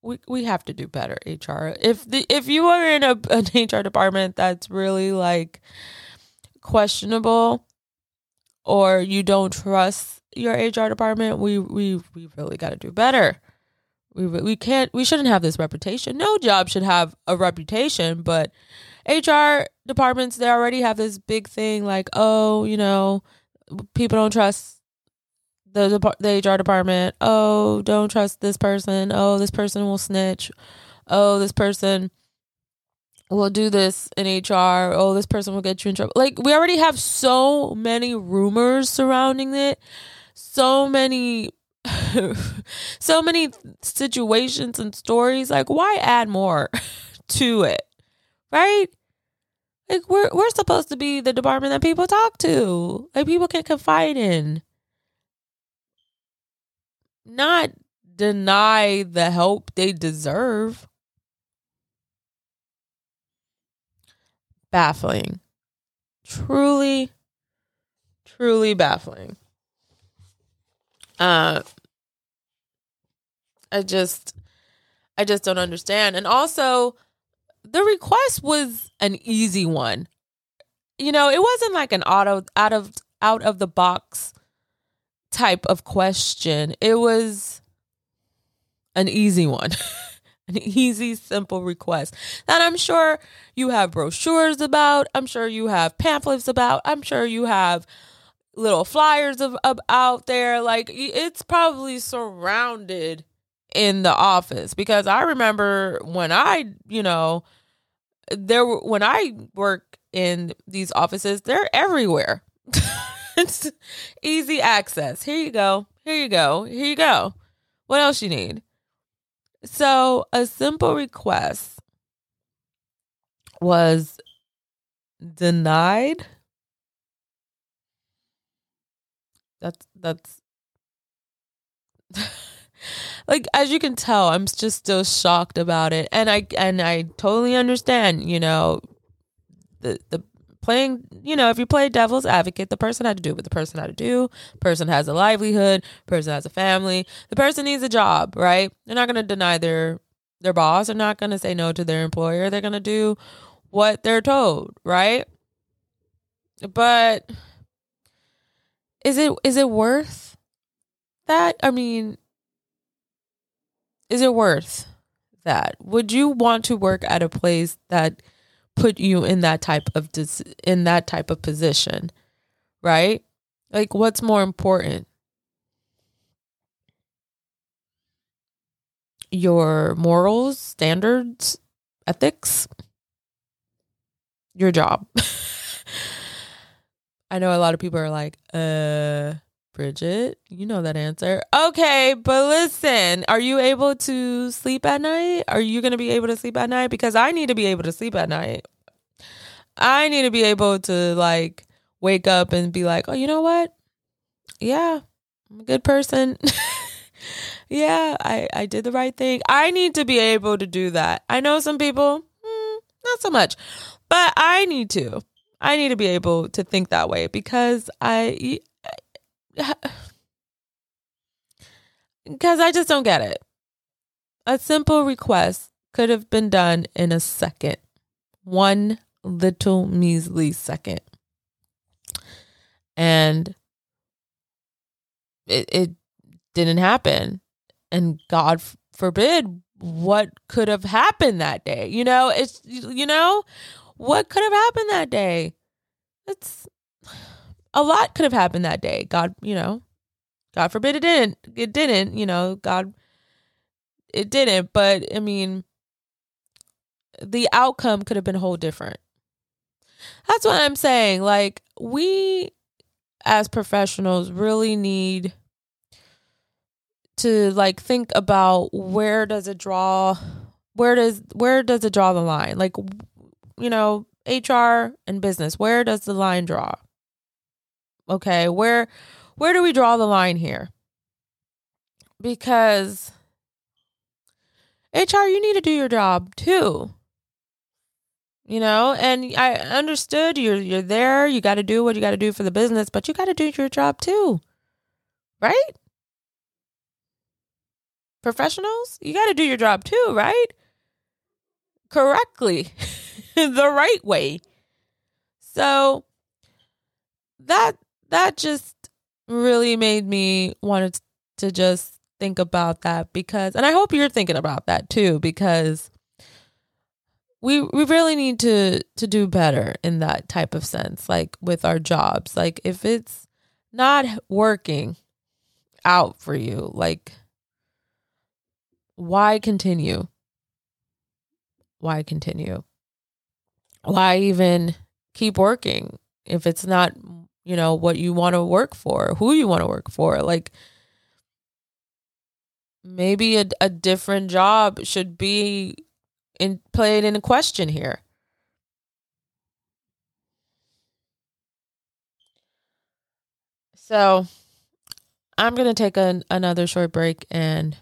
we 0.00 0.18
we 0.28 0.44
have 0.44 0.64
to 0.66 0.72
do 0.72 0.86
better 0.86 1.18
HR. 1.26 1.74
If 1.80 2.04
the 2.04 2.24
if 2.28 2.48
you 2.48 2.66
are 2.66 2.88
in 2.88 3.02
a 3.02 3.18
an 3.30 3.46
HR 3.54 3.82
department 3.82 4.36
that's 4.36 4.70
really 4.70 5.10
like 5.12 5.60
questionable 6.62 7.66
or 8.64 9.00
you 9.00 9.22
don't 9.22 9.52
trust 9.52 10.17
your 10.38 10.54
HR 10.54 10.88
department, 10.88 11.38
we 11.38 11.58
we 11.58 12.00
we 12.14 12.28
really 12.36 12.56
got 12.56 12.70
to 12.70 12.76
do 12.76 12.90
better. 12.90 13.40
We 14.14 14.26
we 14.26 14.56
can't 14.56 14.92
we 14.92 15.04
shouldn't 15.04 15.28
have 15.28 15.42
this 15.42 15.58
reputation. 15.58 16.16
No 16.16 16.38
job 16.38 16.68
should 16.68 16.82
have 16.82 17.14
a 17.26 17.36
reputation, 17.36 18.22
but 18.22 18.52
HR 19.08 19.66
departments 19.86 20.36
they 20.36 20.48
already 20.48 20.80
have 20.80 20.96
this 20.96 21.18
big 21.18 21.48
thing 21.48 21.84
like, 21.84 22.08
oh, 22.14 22.64
you 22.64 22.76
know, 22.76 23.22
people 23.94 24.16
don't 24.16 24.32
trust 24.32 24.80
the 25.72 25.88
the 26.20 26.42
HR 26.44 26.56
department. 26.56 27.14
Oh, 27.20 27.82
don't 27.82 28.10
trust 28.10 28.40
this 28.40 28.56
person. 28.56 29.12
Oh, 29.14 29.38
this 29.38 29.50
person 29.50 29.84
will 29.84 29.98
snitch. 29.98 30.50
Oh, 31.06 31.38
this 31.38 31.52
person 31.52 32.10
will 33.30 33.50
do 33.50 33.70
this 33.70 34.08
in 34.16 34.26
HR. 34.26 34.92
Oh, 34.94 35.14
this 35.14 35.26
person 35.26 35.54
will 35.54 35.62
get 35.62 35.84
you 35.84 35.90
in 35.90 35.94
trouble. 35.94 36.12
Like 36.16 36.38
we 36.42 36.54
already 36.54 36.78
have 36.78 36.98
so 36.98 37.74
many 37.74 38.14
rumors 38.14 38.88
surrounding 38.88 39.54
it. 39.54 39.78
So 40.40 40.88
many 40.88 41.50
so 43.00 43.22
many 43.22 43.48
situations 43.82 44.78
and 44.78 44.94
stories. 44.94 45.50
Like 45.50 45.68
why 45.68 45.98
add 46.00 46.28
more 46.28 46.70
to 47.28 47.62
it? 47.64 47.82
Right? 48.52 48.86
Like 49.88 50.08
we're 50.08 50.30
we're 50.32 50.50
supposed 50.50 50.90
to 50.90 50.96
be 50.96 51.20
the 51.20 51.32
department 51.32 51.72
that 51.72 51.82
people 51.82 52.06
talk 52.06 52.38
to. 52.38 53.10
Like 53.14 53.26
people 53.26 53.48
can 53.48 53.64
confide 53.64 54.16
in 54.16 54.62
not 57.26 57.70
deny 58.16 59.02
the 59.02 59.30
help 59.30 59.72
they 59.74 59.92
deserve. 59.92 60.88
Baffling. 64.70 65.40
Truly, 66.24 67.10
truly 68.24 68.74
baffling. 68.74 69.36
Uh, 71.18 71.62
I 73.70 73.82
just, 73.82 74.34
I 75.16 75.24
just 75.24 75.44
don't 75.44 75.58
understand. 75.58 76.16
And 76.16 76.26
also, 76.26 76.96
the 77.64 77.82
request 77.82 78.42
was 78.42 78.90
an 79.00 79.18
easy 79.22 79.66
one. 79.66 80.08
You 80.98 81.12
know, 81.12 81.30
it 81.30 81.40
wasn't 81.40 81.74
like 81.74 81.92
an 81.92 82.02
auto 82.02 82.44
out 82.56 82.72
of 82.72 82.92
out 83.20 83.42
of 83.42 83.58
the 83.58 83.66
box 83.66 84.32
type 85.30 85.66
of 85.66 85.84
question. 85.84 86.74
It 86.80 86.98
was 86.98 87.62
an 88.94 89.08
easy 89.08 89.46
one. 89.46 89.70
an 90.48 90.58
easy, 90.58 91.14
simple 91.14 91.62
request 91.62 92.14
that 92.46 92.62
I'm 92.62 92.76
sure 92.76 93.18
you 93.54 93.68
have 93.68 93.90
brochures 93.90 94.60
about. 94.60 95.06
I'm 95.14 95.26
sure 95.26 95.46
you 95.46 95.66
have 95.66 95.98
pamphlets 95.98 96.48
about. 96.48 96.80
I'm 96.84 97.02
sure 97.02 97.26
you 97.26 97.44
have 97.44 97.86
little 98.58 98.84
flyers 98.84 99.40
of, 99.40 99.56
of 99.64 99.78
out 99.88 100.26
there. 100.26 100.60
Like 100.60 100.90
it's 100.92 101.42
probably 101.42 101.98
surrounded 101.98 103.24
in 103.74 104.02
the 104.02 104.14
office 104.14 104.74
because 104.74 105.06
I 105.06 105.22
remember 105.22 106.00
when 106.04 106.32
I, 106.32 106.66
you 106.88 107.02
know, 107.02 107.44
there 108.30 108.66
were 108.66 108.80
when 108.80 109.02
I 109.02 109.32
work 109.54 109.98
in 110.12 110.52
these 110.66 110.92
offices, 110.92 111.42
they're 111.42 111.74
everywhere. 111.74 112.42
it's 113.36 113.70
easy 114.22 114.60
access. 114.60 115.22
Here 115.22 115.36
you 115.36 115.50
go. 115.50 115.86
Here 116.04 116.16
you 116.16 116.28
go. 116.28 116.64
Here 116.64 116.86
you 116.86 116.96
go. 116.96 117.34
What 117.86 118.00
else 118.00 118.20
you 118.22 118.28
need? 118.28 118.62
So, 119.64 120.24
a 120.32 120.46
simple 120.46 120.94
request 120.94 121.80
was 123.60 124.20
denied. 125.34 126.24
That's 129.60 129.86
that's 129.98 130.42
like 133.28 133.46
as 133.54 133.70
you 133.70 133.78
can 133.78 133.96
tell, 133.96 134.28
I'm 134.28 134.46
just 134.46 134.78
still 134.78 135.04
shocked 135.04 135.58
about 135.58 135.92
it. 135.92 136.08
And 136.12 136.30
I 136.30 136.46
and 136.56 136.80
I 136.80 137.02
totally 137.16 137.54
understand, 137.54 138.28
you 138.28 138.40
know, 138.40 138.80
the 139.80 139.98
the 140.10 140.22
playing, 140.62 141.04
you 141.22 141.36
know, 141.36 141.50
if 141.50 141.58
you 141.58 141.66
play 141.66 141.88
devil's 141.88 142.26
advocate, 142.26 142.70
the 142.70 142.76
person 142.76 143.06
had 143.06 143.16
to 143.16 143.22
do 143.22 143.34
what 143.34 143.44
the 143.44 143.50
person 143.50 143.80
had 143.80 143.86
to 143.86 143.92
do. 143.92 144.28
Person 144.60 144.88
has 144.88 145.08
a 145.08 145.14
livelihood, 145.14 145.84
person 146.06 146.32
has 146.32 146.46
a 146.46 146.50
family. 146.50 147.06
The 147.30 147.36
person 147.36 147.64
needs 147.64 147.82
a 147.82 147.88
job, 147.88 148.34
right? 148.36 148.72
They're 148.86 148.94
not 148.96 149.08
going 149.08 149.16
to 149.16 149.22
deny 149.22 149.58
their 149.58 150.00
their 150.40 150.52
boss. 150.52 150.86
They're 150.86 150.96
not 150.96 151.18
going 151.18 151.30
to 151.30 151.38
say 151.38 151.54
no 151.54 151.72
to 151.72 151.84
their 151.84 152.04
employer. 152.04 152.50
They're 152.50 152.60
going 152.60 152.72
to 152.72 152.80
do 152.80 153.16
what 153.70 154.02
they're 154.02 154.22
told, 154.22 154.74
right? 154.84 155.26
But 156.72 157.30
is 159.08 159.16
it 159.16 159.32
is 159.42 159.56
it 159.56 159.70
worth 159.70 160.36
that? 161.26 161.56
I 161.62 161.70
mean, 161.70 162.18
is 164.10 164.20
it 164.20 164.34
worth 164.34 164.86
that? 165.44 165.76
Would 165.82 166.12
you 166.12 166.28
want 166.28 166.64
to 166.66 166.76
work 166.76 167.02
at 167.08 167.22
a 167.22 167.28
place 167.28 167.78
that 167.88 168.22
put 168.76 169.00
you 169.00 169.24
in 169.24 169.40
that 169.40 169.62
type 169.62 169.88
of 169.94 170.12
dis- 170.12 170.42
in 170.62 170.84
that 170.84 171.06
type 171.06 171.30
of 171.30 171.40
position, 171.40 172.10
right? 172.82 173.24
Like 173.72 173.94
what's 173.94 174.20
more 174.20 174.42
important? 174.42 175.08
Your 179.30 179.94
morals, 179.94 180.58
standards, 180.58 181.58
ethics, 182.06 182.68
your 184.54 184.70
job. 184.70 185.06
I 187.30 187.38
know 187.38 187.54
a 187.54 187.58
lot 187.58 187.74
of 187.74 187.80
people 187.80 187.98
are 187.98 188.10
like, 188.10 188.38
uh, 188.54 189.34
Bridgette, 189.78 190.34
you 190.48 190.66
know 190.66 190.82
that 190.82 190.96
answer. 190.96 191.40
Okay, 191.54 192.14
but 192.20 192.48
listen, 192.48 193.24
are 193.28 193.38
you 193.38 193.58
able 193.60 193.94
to 193.94 194.50
sleep 194.50 194.84
at 194.84 195.00
night? 195.00 195.44
Are 195.46 195.60
you 195.60 195.80
going 195.80 195.92
to 195.92 195.98
be 195.98 196.10
able 196.10 196.26
to 196.28 196.36
sleep 196.36 196.56
at 196.56 196.68
night? 196.68 196.88
Because 196.88 197.14
I 197.14 197.30
need 197.30 197.48
to 197.48 197.54
be 197.54 197.66
able 197.66 197.84
to 197.84 197.92
sleep 197.92 198.14
at 198.16 198.28
night. 198.28 198.66
I 199.76 200.08
need 200.08 200.22
to 200.22 200.30
be 200.30 200.42
able 200.42 200.80
to 200.80 201.14
like 201.14 201.64
wake 202.00 202.26
up 202.26 202.52
and 202.52 202.72
be 202.72 202.84
like, 202.84 203.08
oh, 203.08 203.12
you 203.12 203.26
know 203.26 203.42
what? 203.42 203.74
Yeah, 204.58 205.00
I'm 205.50 205.60
a 205.60 205.64
good 205.64 205.84
person. 205.84 206.36
yeah, 207.68 208.16
I, 208.20 208.48
I 208.52 208.66
did 208.66 208.84
the 208.84 208.92
right 208.92 209.16
thing. 209.16 209.42
I 209.48 209.70
need 209.70 209.94
to 209.94 210.04
be 210.04 210.18
able 210.18 210.58
to 210.58 210.66
do 210.66 210.90
that. 210.90 211.22
I 211.28 211.40
know 211.40 211.60
some 211.60 211.78
people, 211.78 212.20
mm, 212.20 212.78
not 213.04 213.20
so 213.20 213.30
much. 213.30 213.54
But 214.08 214.32
I 214.36 214.64
need 214.64 214.90
to. 214.90 215.22
I 215.60 215.76
need 215.76 215.88
to 215.88 215.96
be 215.96 216.06
able 216.06 216.48
to 216.50 216.62
think 216.62 216.90
that 216.90 217.08
way 217.08 217.26
because 217.26 217.90
I 218.00 218.60
because 222.24 222.60
I 222.60 222.72
just 222.72 222.88
don't 222.88 223.02
get 223.02 223.20
it. 223.20 223.38
A 224.46 224.58
simple 224.58 225.04
request 225.04 225.70
could 225.92 226.10
have 226.10 226.30
been 226.30 226.48
done 226.48 226.86
in 226.94 227.12
a 227.12 227.20
second. 227.20 227.76
One 228.44 228.98
little 229.24 229.86
measly 229.86 230.52
second. 230.52 231.00
And 232.96 233.54
it, 235.46 235.68
it 235.70 235.90
didn't 236.54 236.78
happen. 236.78 237.40
And 237.90 238.20
God 238.28 238.62
forbid 238.94 239.62
what 239.78 240.30
could 240.48 240.68
have 240.68 240.84
happened 240.84 241.40
that 241.40 241.64
day. 241.64 241.88
You 241.88 242.04
know, 242.04 242.30
it's, 242.34 242.60
you 242.64 243.06
know, 243.06 243.42
what 243.98 244.28
could 244.28 244.42
have 244.42 244.52
happened 244.52 244.90
that 244.90 245.10
day? 245.10 245.52
It's 246.26 246.66
a 247.74 247.82
lot 247.82 248.14
could 248.14 248.24
have 248.24 248.32
happened 248.32 248.64
that 248.64 248.80
day. 248.80 249.06
God, 249.08 249.34
you 249.42 249.54
know, 249.54 249.82
God 250.54 250.72
forbid 250.72 250.96
it 250.96 251.00
didn't. 251.00 251.38
It 251.54 251.72
didn't, 251.72 252.16
you 252.16 252.26
know, 252.26 252.56
God, 252.56 252.94
it 254.14 254.30
didn't. 254.30 254.72
But 254.72 255.14
I 255.14 255.20
mean, 255.20 255.64
the 257.22 257.48
outcome 257.52 258.02
could 258.02 258.16
have 258.16 258.24
been 258.24 258.34
whole 258.36 258.56
different. 258.56 258.98
That's 260.26 260.44
what 260.44 260.60
I'm 260.60 260.76
saying. 260.76 261.22
Like, 261.22 261.62
we 261.80 262.50
as 263.24 263.48
professionals 263.48 264.30
really 264.30 264.76
need 264.76 265.32
to 267.18 267.50
like 267.52 267.80
think 267.80 268.10
about 268.14 268.72
where 268.72 269.26
does 269.26 269.48
it 269.48 269.58
draw 269.58 270.16
where 270.74 270.94
does 270.94 271.20
where 271.34 271.62
does 271.62 271.84
it 271.84 271.92
draw 271.92 272.12
the 272.12 272.20
line 272.20 272.56
like 272.56 272.76
you 273.60 273.70
know 273.70 274.06
hr 274.26 274.94
and 275.06 275.20
business 275.20 275.58
where 275.58 275.84
does 275.84 276.02
the 276.02 276.14
line 276.14 276.44
draw? 276.44 276.74
Okay 278.08 278.48
where 278.48 278.88
where 279.36 279.52
do 279.52 279.62
we 279.62 279.72
draw 279.72 279.96
the 279.96 280.06
line 280.06 280.36
here? 280.36 280.70
Because 282.20 283.12
hr 284.94 285.26
you 285.28 285.40
need 285.40 285.54
to 285.54 285.60
do 285.60 285.70
your 285.70 285.88
job 285.88 286.34
too. 286.36 286.94
You 288.44 288.60
know 288.60 288.94
and 288.94 289.34
i 289.36 289.52
understood 289.54 290.38
you're 290.38 290.56
you're 290.56 290.80
there 290.80 291.26
you 291.26 291.42
got 291.42 291.56
to 291.56 291.62
do 291.62 291.84
what 291.84 291.94
you 291.96 292.00
got 292.00 292.12
to 292.12 292.16
do 292.16 292.32
for 292.32 292.42
the 292.44 292.50
business 292.50 292.88
but 292.88 293.06
you 293.06 293.12
got 293.12 293.26
to 293.26 293.34
do 293.34 293.52
your 293.56 293.68
job 293.68 294.00
too 294.00 294.40
right? 295.40 295.70
Professionals 298.22 298.98
you 299.02 299.12
got 299.14 299.26
to 299.26 299.34
do 299.34 299.44
your 299.44 299.56
job 299.58 299.84
too 299.84 300.12
right? 300.12 300.46
Correctly 301.90 302.68
the 303.54 303.70
right 303.70 304.04
way. 304.04 304.40
So 305.40 306.04
that 307.40 307.72
that 308.10 308.36
just 308.36 308.74
really 309.28 309.76
made 309.76 310.06
me 310.06 310.54
want 310.62 311.00
to 311.38 311.52
just 311.52 311.94
think 312.18 312.38
about 312.38 312.80
that 312.80 313.12
because 313.12 313.54
and 313.54 313.64
i 313.64 313.70
hope 313.70 313.92
you're 313.92 314.08
thinking 314.08 314.34
about 314.36 314.66
that 314.66 314.90
too 314.90 315.20
because 315.20 315.90
we 317.40 317.62
we 317.62 317.84
really 317.84 318.16
need 318.16 318.40
to 318.40 318.80
to 318.96 319.06
do 319.06 319.26
better 319.26 319.74
in 319.82 320.00
that 320.00 320.28
type 320.28 320.54
of 320.54 320.64
sense 320.64 321.08
like 321.08 321.36
with 321.40 321.64
our 321.64 321.78
jobs. 321.78 322.36
Like 322.36 322.60
if 322.64 322.84
it's 322.84 323.26
not 323.72 324.06
working 324.28 324.96
out 325.84 326.20
for 326.20 326.34
you 326.34 326.70
like 326.74 327.12
why 328.96 329.38
continue? 329.38 330.08
Why 331.78 332.02
continue 332.02 332.64
why 333.84 334.18
even 334.18 334.74
keep 335.14 335.38
working 335.38 335.98
if 336.24 336.46
it's 336.46 336.66
not 336.66 336.92
you 337.44 337.56
know 337.56 337.74
what 337.74 337.96
you 337.98 338.12
want 338.12 338.34
to 338.34 338.44
work 338.44 338.74
for 338.74 339.14
who 339.18 339.32
you 339.32 339.48
want 339.48 339.60
to 339.60 339.66
work 339.66 339.90
for 339.90 340.20
like 340.22 340.52
maybe 342.84 343.36
a, 343.36 343.44
a 343.60 343.68
different 343.68 344.30
job 344.30 344.80
should 344.84 345.18
be 345.18 345.74
in 346.38 346.60
played 346.72 347.04
in 347.04 347.20
question 347.20 347.68
here. 347.68 348.00
So 353.74 354.26
I'm 355.36 355.54
going 355.54 355.68
to 355.68 355.74
take 355.74 355.96
an, 355.96 356.22
another 356.30 356.66
short 356.66 356.92
break 356.92 357.26
and 357.30 357.76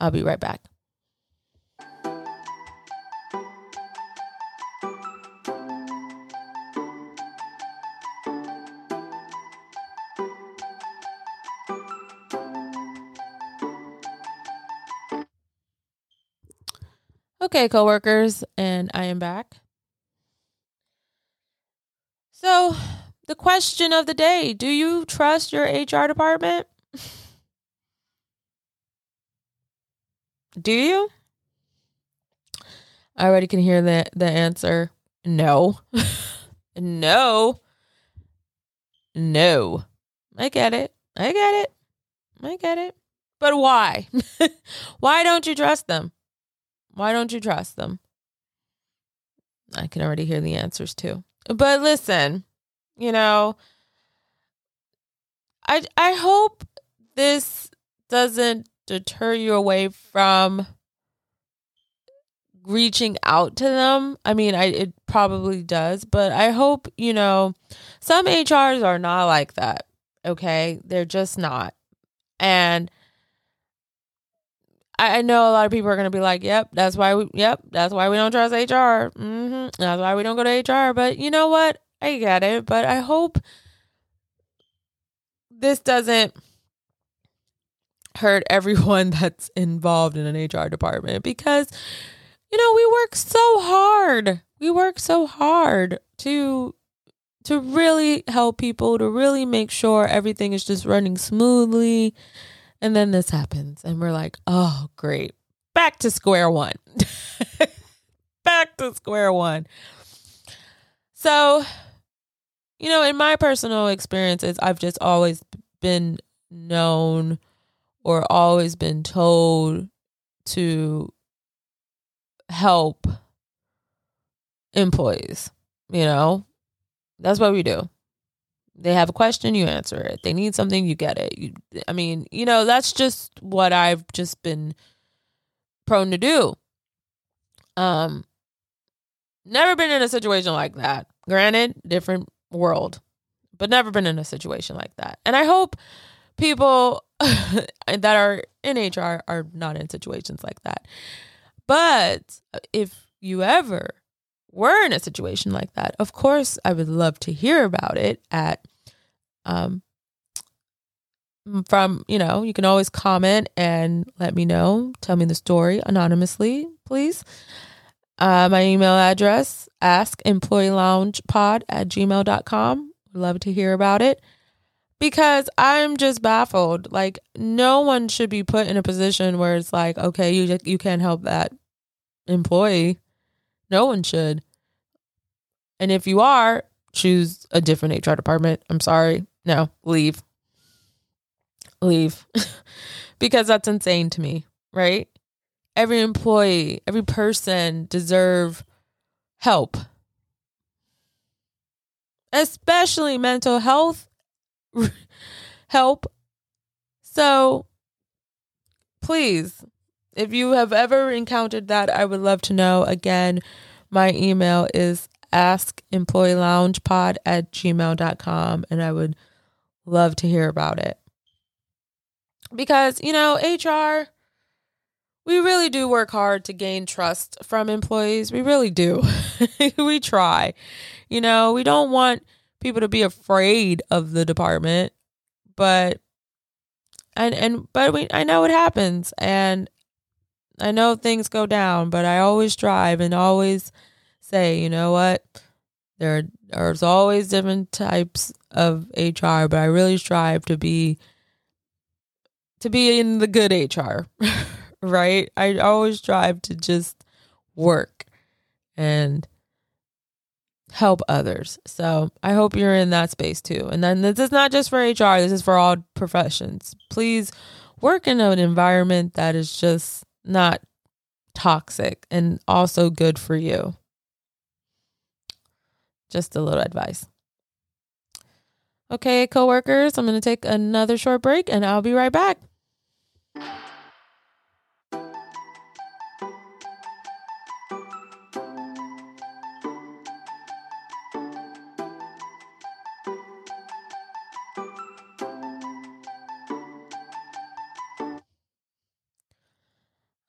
I'll 0.00 0.10
be 0.10 0.22
right 0.22 0.40
back. 0.40 0.62
Okay, 17.56 17.70
coworkers, 17.70 18.44
and 18.58 18.90
I 18.92 19.06
am 19.06 19.18
back. 19.18 19.62
So, 22.30 22.76
the 23.26 23.34
question 23.34 23.94
of 23.94 24.04
the 24.04 24.12
day 24.12 24.52
Do 24.52 24.66
you 24.66 25.06
trust 25.06 25.54
your 25.54 25.64
HR 25.64 26.06
department? 26.06 26.66
Do 30.60 30.70
you? 30.70 31.08
I 33.16 33.26
already 33.26 33.46
can 33.46 33.60
hear 33.60 33.80
the, 33.80 34.04
the 34.14 34.26
answer 34.26 34.90
no. 35.24 35.80
no. 36.76 37.62
No. 39.14 39.84
I 40.36 40.50
get 40.50 40.74
it. 40.74 40.92
I 41.16 41.32
get 41.32 41.54
it. 41.62 41.72
I 42.42 42.56
get 42.58 42.76
it. 42.76 42.94
But 43.40 43.56
why? 43.56 44.08
why 45.00 45.22
don't 45.22 45.46
you 45.46 45.54
trust 45.54 45.86
them? 45.86 46.12
Why 46.96 47.12
don't 47.12 47.30
you 47.30 47.40
trust 47.40 47.76
them? 47.76 48.00
I 49.76 49.86
can 49.86 50.00
already 50.00 50.24
hear 50.24 50.40
the 50.40 50.54
answers 50.54 50.94
too. 50.94 51.24
But 51.46 51.82
listen, 51.82 52.44
you 52.96 53.12
know, 53.12 53.56
I 55.68 55.82
I 55.96 56.14
hope 56.14 56.64
this 57.14 57.70
doesn't 58.08 58.68
deter 58.86 59.34
you 59.34 59.52
away 59.52 59.88
from 59.88 60.66
reaching 62.64 63.18
out 63.22 63.56
to 63.56 63.64
them. 63.64 64.16
I 64.24 64.32
mean, 64.32 64.54
I 64.54 64.64
it 64.64 64.94
probably 65.04 65.62
does, 65.62 66.06
but 66.06 66.32
I 66.32 66.50
hope, 66.50 66.88
you 66.96 67.12
know, 67.12 67.54
some 68.00 68.24
HRs 68.24 68.82
are 68.82 68.98
not 68.98 69.26
like 69.26 69.52
that. 69.54 69.86
Okay? 70.24 70.80
They're 70.82 71.04
just 71.04 71.36
not. 71.36 71.74
And 72.40 72.90
I 74.98 75.22
know 75.22 75.50
a 75.50 75.52
lot 75.52 75.66
of 75.66 75.72
people 75.72 75.90
are 75.90 75.96
going 75.96 76.10
to 76.10 76.16
be 76.16 76.20
like, 76.20 76.42
"Yep, 76.42 76.70
that's 76.72 76.96
why 76.96 77.14
we. 77.14 77.28
Yep, 77.34 77.62
that's 77.70 77.92
why 77.92 78.08
we 78.08 78.16
don't 78.16 78.30
trust 78.30 78.54
HR. 78.54 79.10
Mm-hmm, 79.10 79.68
that's 79.78 80.00
why 80.00 80.14
we 80.14 80.22
don't 80.22 80.36
go 80.36 80.44
to 80.44 80.72
HR." 80.72 80.94
But 80.94 81.18
you 81.18 81.30
know 81.30 81.48
what? 81.48 81.82
I 82.00 82.18
get 82.18 82.42
it. 82.42 82.64
But 82.66 82.84
I 82.84 83.00
hope 83.00 83.38
this 85.50 85.80
doesn't 85.80 86.34
hurt 88.16 88.42
everyone 88.48 89.10
that's 89.20 89.50
involved 89.56 90.16
in 90.16 90.26
an 90.26 90.36
HR 90.36 90.68
department 90.68 91.22
because 91.22 91.68
you 92.50 92.58
know 92.58 92.72
we 92.74 92.86
work 93.02 93.14
so 93.14 93.60
hard. 93.60 94.42
We 94.58 94.70
work 94.70 94.98
so 94.98 95.26
hard 95.26 95.98
to 96.18 96.74
to 97.44 97.60
really 97.60 98.24
help 98.28 98.58
people 98.58 98.98
to 98.98 99.08
really 99.08 99.44
make 99.44 99.70
sure 99.70 100.06
everything 100.06 100.52
is 100.52 100.64
just 100.64 100.84
running 100.84 101.16
smoothly 101.16 102.14
and 102.80 102.94
then 102.94 103.10
this 103.10 103.30
happens, 103.30 103.82
and 103.84 104.00
we're 104.00 104.12
like, 104.12 104.38
oh, 104.46 104.88
great. 104.96 105.32
Back 105.74 105.98
to 106.00 106.10
square 106.10 106.50
one. 106.50 106.74
Back 108.44 108.76
to 108.78 108.94
square 108.94 109.32
one. 109.32 109.66
So, 111.14 111.64
you 112.78 112.88
know, 112.88 113.02
in 113.02 113.16
my 113.16 113.36
personal 113.36 113.88
experiences, 113.88 114.58
I've 114.60 114.78
just 114.78 114.98
always 115.00 115.42
been 115.80 116.18
known 116.50 117.38
or 118.04 118.30
always 118.30 118.76
been 118.76 119.02
told 119.02 119.88
to 120.46 121.12
help 122.48 123.06
employees. 124.72 125.50
You 125.90 126.04
know, 126.04 126.46
that's 127.18 127.40
what 127.40 127.52
we 127.52 127.62
do. 127.62 127.88
They 128.78 128.94
have 128.94 129.08
a 129.08 129.12
question, 129.12 129.54
you 129.54 129.66
answer 129.66 129.96
it. 129.96 130.20
They 130.22 130.32
need 130.32 130.54
something, 130.54 130.86
you 130.86 130.94
get 130.94 131.18
it. 131.18 131.38
You, 131.38 131.54
I 131.88 131.92
mean, 131.92 132.26
you 132.30 132.44
know, 132.44 132.64
that's 132.64 132.92
just 132.92 133.32
what 133.40 133.72
I've 133.72 134.04
just 134.12 134.42
been 134.42 134.74
prone 135.86 136.10
to 136.10 136.18
do. 136.18 136.54
Um, 137.76 138.24
never 139.44 139.76
been 139.76 139.90
in 139.90 140.02
a 140.02 140.08
situation 140.08 140.52
like 140.52 140.74
that. 140.76 141.06
Granted, 141.28 141.74
different 141.86 142.28
world, 142.50 143.00
but 143.56 143.70
never 143.70 143.90
been 143.90 144.06
in 144.06 144.18
a 144.18 144.24
situation 144.24 144.76
like 144.76 144.94
that. 144.96 145.18
And 145.24 145.34
I 145.34 145.44
hope 145.44 145.76
people 146.36 147.04
that 147.20 148.04
are 148.04 148.42
in 148.62 148.76
HR 148.76 149.22
are 149.26 149.46
not 149.52 149.76
in 149.76 149.88
situations 149.88 150.44
like 150.44 150.62
that. 150.62 150.86
But 151.66 152.40
if 152.72 153.06
you 153.20 153.42
ever 153.42 153.90
were 154.56 154.84
in 154.84 154.92
a 154.92 154.98
situation 155.00 155.52
like 155.52 155.72
that, 155.74 155.94
of 155.98 156.12
course, 156.12 156.58
I 156.64 156.72
would 156.72 156.88
love 156.88 157.20
to 157.20 157.32
hear 157.32 157.64
about 157.64 157.98
it 157.98 158.20
at 158.30 158.64
um 159.44 159.82
from, 161.68 162.04
you 162.08 162.18
know, 162.18 162.42
you 162.42 162.52
can 162.52 162.64
always 162.64 162.88
comment 162.88 163.48
and 163.56 164.10
let 164.18 164.34
me 164.34 164.44
know. 164.44 164.92
Tell 165.00 165.16
me 165.16 165.24
the 165.24 165.34
story 165.34 165.80
anonymously, 165.84 166.66
please. 166.84 167.24
Uh, 168.18 168.48
my 168.50 168.64
email 168.64 168.94
address, 168.94 169.68
askemployeeloungepod 169.82 171.62
at 171.68 171.88
gmail.com. 171.88 172.92
Love 173.12 173.40
to 173.40 173.52
hear 173.52 173.72
about 173.72 174.02
it 174.02 174.20
because 174.98 175.48
I'm 175.56 175.96
just 175.96 176.22
baffled. 176.22 176.90
Like, 176.90 177.18
no 177.36 177.80
one 177.80 178.08
should 178.08 178.30
be 178.30 178.42
put 178.42 178.66
in 178.66 178.76
a 178.76 178.82
position 178.82 179.38
where 179.38 179.56
it's 179.56 179.72
like, 179.72 179.98
okay, 179.98 180.32
you 180.32 180.58
you 180.64 180.78
can't 180.78 181.02
help 181.02 181.22
that 181.22 181.52
employee. 182.26 182.98
No 183.70 183.86
one 183.86 184.02
should. 184.02 184.42
And 185.78 185.92
if 185.92 186.06
you 186.06 186.20
are, 186.20 186.64
choose 186.92 187.46
a 187.50 187.60
different 187.60 188.06
HR 188.06 188.14
department. 188.14 188.62
I'm 188.70 188.80
sorry. 188.80 189.26
No, 189.44 189.70
leave. 189.84 190.22
Leave. 191.82 192.26
because 193.18 193.46
that's 193.46 193.68
insane 193.68 194.10
to 194.10 194.20
me, 194.20 194.44
right? 194.72 195.08
Every 195.74 196.00
employee, 196.00 196.80
every 196.86 197.02
person 197.02 197.86
deserve 197.90 198.64
help. 199.38 199.76
Especially 202.32 203.18
mental 203.18 203.58
health 203.60 204.08
help. 205.68 206.06
So 207.02 207.66
please, 209.02 209.64
if 210.14 210.32
you 210.32 210.52
have 210.52 210.72
ever 210.72 211.10
encountered 211.10 211.68
that, 211.68 211.90
I 211.90 212.04
would 212.04 212.20
love 212.20 212.42
to 212.42 212.52
know. 212.52 212.84
Again, 212.84 213.40
my 213.90 214.12
email 214.12 214.66
is 214.74 215.08
askemployeeloungepod 215.36 217.16
at 217.26 217.52
gmail.com 217.52 218.64
and 218.70 218.82
I 218.82 218.92
would 218.92 219.14
love 219.84 220.16
to 220.16 220.28
hear 220.28 220.48
about 220.48 220.78
it. 220.78 220.98
Because, 222.54 223.02
you 223.02 223.12
know, 223.12 223.36
HR, 223.36 224.08
we 225.26 225.38
really 225.38 225.68
do 225.68 225.88
work 225.88 226.10
hard 226.10 226.44
to 226.46 226.52
gain 226.52 226.86
trust 226.86 227.36
from 227.42 227.68
employees. 227.68 228.32
We 228.32 228.40
really 228.40 228.70
do. 228.70 229.02
we 229.76 230.00
try. 230.00 230.54
You 231.10 231.20
know, 231.20 231.52
we 231.52 231.64
don't 231.64 231.90
want 231.90 232.24
people 232.60 232.80
to 232.80 232.88
be 232.88 233.02
afraid 233.02 233.82
of 233.90 234.12
the 234.12 234.24
department, 234.24 234.92
but 235.54 236.00
and 237.16 237.34
and 237.34 237.66
but 237.72 237.92
we 237.92 238.06
I 238.12 238.24
know 238.24 238.44
it 238.44 238.50
happens 238.50 239.12
and 239.18 239.68
I 240.60 240.70
know 240.70 240.94
things 240.94 241.28
go 241.28 241.46
down, 241.46 241.90
but 241.90 242.04
I 242.04 242.20
always 242.20 242.52
strive 242.52 243.00
and 243.00 243.12
always 243.12 243.72
say, 244.26 244.60
you 244.60 244.68
know 244.68 244.92
what? 244.92 245.24
There 245.98 246.24
there's 246.48 246.82
always 246.82 247.28
different 247.28 247.72
types 247.72 248.32
of 248.50 248.86
HR, 248.96 249.46
but 249.48 249.54
I 249.54 249.64
really 249.64 249.96
strive 249.96 250.44
to 250.46 250.56
be 250.56 250.98
to 252.60 252.70
be 252.70 252.98
in 252.98 253.18
the 253.18 253.26
good 253.26 253.52
HR, 253.52 254.06
right? 254.82 255.30
I 255.36 255.58
always 255.58 255.98
strive 255.98 256.42
to 256.42 256.54
just 256.54 257.04
work 257.54 258.04
and 258.76 259.26
help 260.72 261.00
others. 261.08 261.58
So 261.66 262.10
I 262.22 262.32
hope 262.32 262.56
you're 262.56 262.74
in 262.74 262.90
that 262.90 263.10
space 263.10 263.40
too. 263.40 263.68
And 263.70 263.82
then 263.82 264.02
this 264.02 264.18
is 264.18 264.32
not 264.32 264.52
just 264.52 264.68
for 264.68 264.80
HR, 264.80 265.18
this 265.18 265.32
is 265.32 265.42
for 265.42 265.56
all 265.56 265.76
professions. 265.94 266.74
Please 266.90 267.30
work 267.80 268.06
in 268.06 268.20
an 268.20 268.38
environment 268.38 269.14
that 269.14 269.34
is 269.34 269.56
just 269.56 270.04
not 270.24 270.60
toxic 271.34 272.06
and 272.10 272.40
also 272.48 272.90
good 272.90 273.18
for 273.18 273.36
you. 273.36 273.74
Just 276.10 276.36
a 276.36 276.40
little 276.40 276.62
advice. 276.62 277.06
Okay, 278.90 279.26
coworkers, 279.26 279.98
I'm 279.98 280.06
going 280.06 280.20
to 280.20 280.20
take 280.20 280.44
another 280.44 280.96
short 280.96 281.20
break 281.22 281.50
and 281.50 281.66
I'll 281.66 281.82
be 281.82 281.92
right 281.92 282.12
back. 282.12 282.38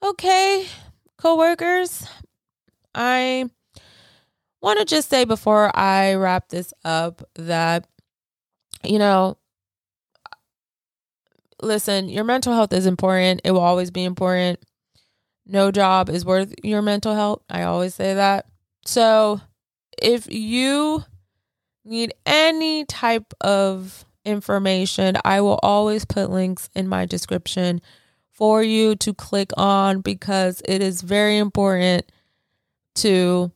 Okay, 0.03 0.65
coworkers, 1.17 2.07
I 2.95 3.49
want 4.61 4.79
to 4.79 4.85
just 4.85 5.09
say 5.09 5.25
before 5.25 5.75
I 5.77 6.15
wrap 6.15 6.49
this 6.49 6.73
up 6.83 7.23
that, 7.35 7.87
you 8.83 8.99
know, 8.99 9.37
listen, 11.61 12.09
your 12.09 12.23
mental 12.23 12.53
health 12.53 12.73
is 12.73 12.85
important. 12.85 13.41
It 13.43 13.51
will 13.51 13.59
always 13.59 13.91
be 13.91 14.03
important. 14.03 14.59
No 15.45 15.71
job 15.71 16.09
is 16.09 16.25
worth 16.25 16.53
your 16.63 16.81
mental 16.81 17.15
health. 17.15 17.41
I 17.49 17.63
always 17.63 17.95
say 17.95 18.15
that. 18.15 18.45
So 18.85 19.41
if 20.01 20.31
you 20.31 21.03
need 21.85 22.13
any 22.25 22.85
type 22.85 23.33
of 23.41 24.05
information, 24.25 25.17
I 25.23 25.41
will 25.41 25.59
always 25.63 26.05
put 26.05 26.29
links 26.29 26.69
in 26.75 26.87
my 26.87 27.05
description 27.05 27.81
for 28.31 28.61
you 28.61 28.95
to 28.97 29.13
click 29.13 29.51
on 29.57 30.01
because 30.01 30.61
it 30.65 30.81
is 30.81 31.01
very 31.01 31.37
important 31.37 32.11
to 32.95 33.51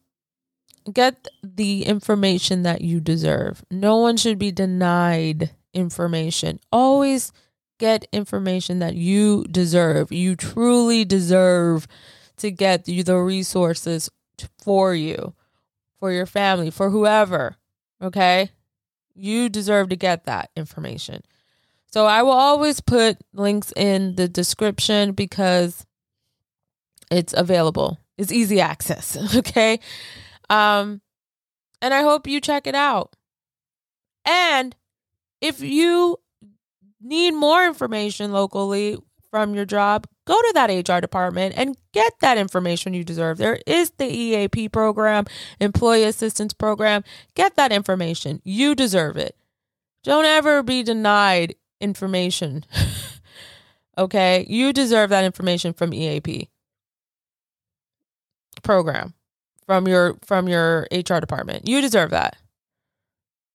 get 0.93 1.27
the 1.43 1.85
information 1.85 2.63
that 2.63 2.81
you 2.81 2.99
deserve. 2.99 3.63
No 3.71 3.97
one 3.97 4.17
should 4.17 4.37
be 4.37 4.51
denied 4.51 5.51
information. 5.73 6.59
Always 6.71 7.31
get 7.79 8.07
information 8.11 8.79
that 8.79 8.95
you 8.95 9.45
deserve. 9.45 10.11
You 10.11 10.35
truly 10.35 11.03
deserve 11.03 11.87
to 12.37 12.51
get 12.51 12.85
the 12.85 13.17
resources 13.17 14.09
for 14.61 14.93
you, 14.93 15.33
for 15.99 16.11
your 16.11 16.25
family, 16.25 16.69
for 16.69 16.89
whoever. 16.89 17.55
Okay? 18.01 18.51
You 19.13 19.49
deserve 19.49 19.89
to 19.89 19.95
get 19.95 20.25
that 20.25 20.51
information. 20.55 21.21
So 21.87 22.05
I 22.05 22.23
will 22.23 22.31
always 22.31 22.79
put 22.79 23.17
links 23.33 23.73
in 23.75 24.15
the 24.15 24.27
description 24.27 25.11
because 25.11 25.85
it's 27.11 27.33
available. 27.35 27.99
It's 28.17 28.31
easy 28.31 28.61
access, 28.61 29.17
okay? 29.35 29.79
Um 30.49 31.01
and 31.81 31.93
I 31.93 32.03
hope 32.03 32.27
you 32.27 32.39
check 32.39 32.67
it 32.67 32.75
out. 32.75 33.15
And 34.25 34.75
if 35.41 35.61
you 35.61 36.17
need 37.01 37.31
more 37.31 37.65
information 37.65 38.31
locally 38.31 38.97
from 39.31 39.55
your 39.55 39.65
job, 39.65 40.05
go 40.25 40.39
to 40.39 40.51
that 40.53 40.69
HR 40.69 40.99
department 40.99 41.55
and 41.57 41.75
get 41.93 42.13
that 42.19 42.37
information 42.37 42.93
you 42.93 43.03
deserve. 43.03 43.37
There 43.37 43.59
is 43.65 43.91
the 43.97 44.05
EAP 44.05 44.69
program, 44.69 45.25
Employee 45.59 46.03
Assistance 46.03 46.53
Program. 46.53 47.03
Get 47.33 47.55
that 47.55 47.71
information. 47.71 48.41
You 48.43 48.75
deserve 48.75 49.17
it. 49.17 49.35
Don't 50.03 50.25
ever 50.25 50.61
be 50.61 50.83
denied 50.83 51.55
information. 51.79 52.65
okay? 53.97 54.45
You 54.47 54.73
deserve 54.73 55.09
that 55.09 55.25
information 55.25 55.73
from 55.73 55.93
EAP 55.93 56.49
program 58.61 59.15
from 59.71 59.87
your 59.87 60.17
from 60.25 60.49
your 60.49 60.85
HR 60.91 61.21
department. 61.21 61.65
You 61.65 61.79
deserve 61.79 62.09
that. 62.09 62.35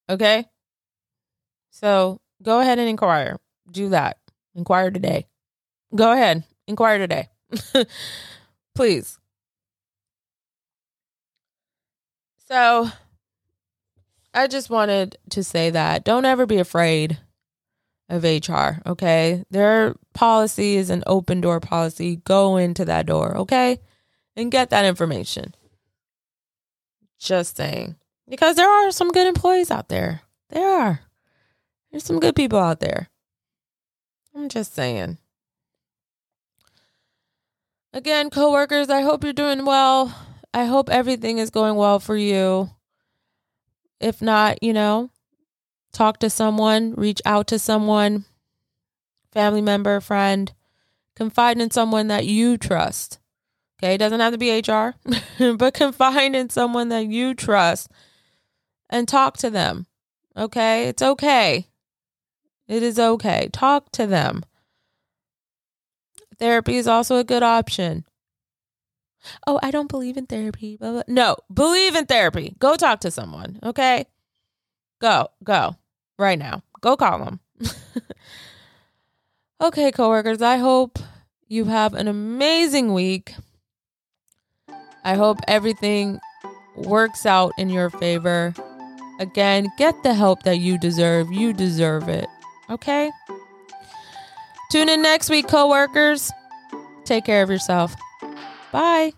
Okay? 0.08 0.46
So, 1.68 2.22
go 2.42 2.60
ahead 2.60 2.78
and 2.78 2.88
inquire. 2.88 3.36
Do 3.70 3.90
that. 3.90 4.16
Inquire 4.54 4.90
today. 4.90 5.26
Go 5.94 6.12
ahead. 6.12 6.44
Inquire 6.66 6.96
today. 6.96 7.28
Please. 8.74 9.18
So, 12.48 12.88
I 14.32 14.46
just 14.46 14.70
wanted 14.70 15.18
to 15.32 15.44
say 15.44 15.68
that 15.68 16.02
don't 16.02 16.24
ever 16.24 16.46
be 16.46 16.56
afraid 16.56 17.18
of 18.08 18.24
HR, 18.24 18.80
okay? 18.86 19.44
Their 19.50 19.96
policy 20.14 20.76
is 20.76 20.88
an 20.88 21.02
open 21.06 21.42
door 21.42 21.60
policy. 21.60 22.16
Go 22.24 22.56
into 22.56 22.86
that 22.86 23.04
door, 23.04 23.36
okay? 23.36 23.80
And 24.34 24.50
get 24.50 24.70
that 24.70 24.86
information. 24.86 25.54
Just 27.18 27.56
saying. 27.56 27.96
Because 28.28 28.56
there 28.56 28.68
are 28.68 28.90
some 28.90 29.10
good 29.10 29.26
employees 29.26 29.70
out 29.70 29.88
there. 29.88 30.22
There 30.50 30.68
are. 30.68 31.00
There's 31.90 32.04
some 32.04 32.20
good 32.20 32.34
people 32.34 32.58
out 32.58 32.80
there. 32.80 33.08
I'm 34.34 34.48
just 34.48 34.74
saying. 34.74 35.18
Again, 37.92 38.28
coworkers, 38.28 38.90
I 38.90 39.00
hope 39.00 39.24
you're 39.24 39.32
doing 39.32 39.64
well. 39.64 40.14
I 40.52 40.64
hope 40.64 40.90
everything 40.90 41.38
is 41.38 41.50
going 41.50 41.76
well 41.76 41.98
for 41.98 42.16
you. 42.16 42.70
If 44.00 44.20
not, 44.20 44.62
you 44.62 44.74
know, 44.74 45.10
talk 45.92 46.18
to 46.18 46.28
someone, 46.28 46.94
reach 46.94 47.22
out 47.24 47.46
to 47.48 47.58
someone, 47.58 48.26
family 49.32 49.62
member, 49.62 50.00
friend, 50.00 50.52
confide 51.14 51.58
in 51.58 51.70
someone 51.70 52.08
that 52.08 52.26
you 52.26 52.58
trust 52.58 53.18
Okay, 53.78 53.94
it 53.94 53.98
doesn't 53.98 54.20
have 54.20 54.32
to 54.32 54.38
be 54.38 54.58
HR, 54.58 54.94
but 55.56 55.74
confide 55.74 56.34
in 56.34 56.48
someone 56.48 56.88
that 56.88 57.06
you 57.06 57.34
trust 57.34 57.90
and 58.88 59.06
talk 59.06 59.36
to 59.38 59.50
them. 59.50 59.86
Okay, 60.36 60.88
it's 60.88 61.02
okay. 61.02 61.66
It 62.68 62.82
is 62.82 62.98
okay. 62.98 63.48
Talk 63.52 63.92
to 63.92 64.06
them. 64.06 64.44
Therapy 66.38 66.76
is 66.76 66.86
also 66.86 67.16
a 67.16 67.24
good 67.24 67.42
option. 67.42 68.04
Oh, 69.46 69.58
I 69.62 69.70
don't 69.70 69.88
believe 69.88 70.16
in 70.16 70.26
therapy. 70.26 70.76
Blah, 70.76 70.92
blah. 70.92 71.02
No, 71.08 71.36
believe 71.52 71.96
in 71.96 72.06
therapy. 72.06 72.54
Go 72.58 72.76
talk 72.76 73.00
to 73.00 73.10
someone. 73.10 73.58
Okay, 73.62 74.06
go, 75.00 75.28
go 75.42 75.76
right 76.18 76.38
now. 76.38 76.62
Go 76.80 76.96
call 76.96 77.24
them. 77.24 77.40
okay, 79.60 79.90
coworkers. 79.90 80.42
I 80.42 80.58
hope 80.58 80.98
you 81.48 81.64
have 81.66 81.94
an 81.94 82.08
amazing 82.08 82.92
week. 82.92 83.34
I 85.06 85.14
hope 85.14 85.38
everything 85.46 86.18
works 86.74 87.24
out 87.26 87.52
in 87.58 87.70
your 87.70 87.90
favor. 87.90 88.52
Again, 89.20 89.68
get 89.78 90.02
the 90.02 90.12
help 90.12 90.42
that 90.42 90.58
you 90.58 90.78
deserve. 90.78 91.30
You 91.30 91.52
deserve 91.52 92.08
it. 92.08 92.26
Okay? 92.68 93.12
Tune 94.72 94.88
in 94.88 95.02
next 95.02 95.30
week, 95.30 95.46
coworkers. 95.46 96.32
Take 97.04 97.24
care 97.24 97.44
of 97.44 97.50
yourself. 97.50 97.94
Bye. 98.72 99.12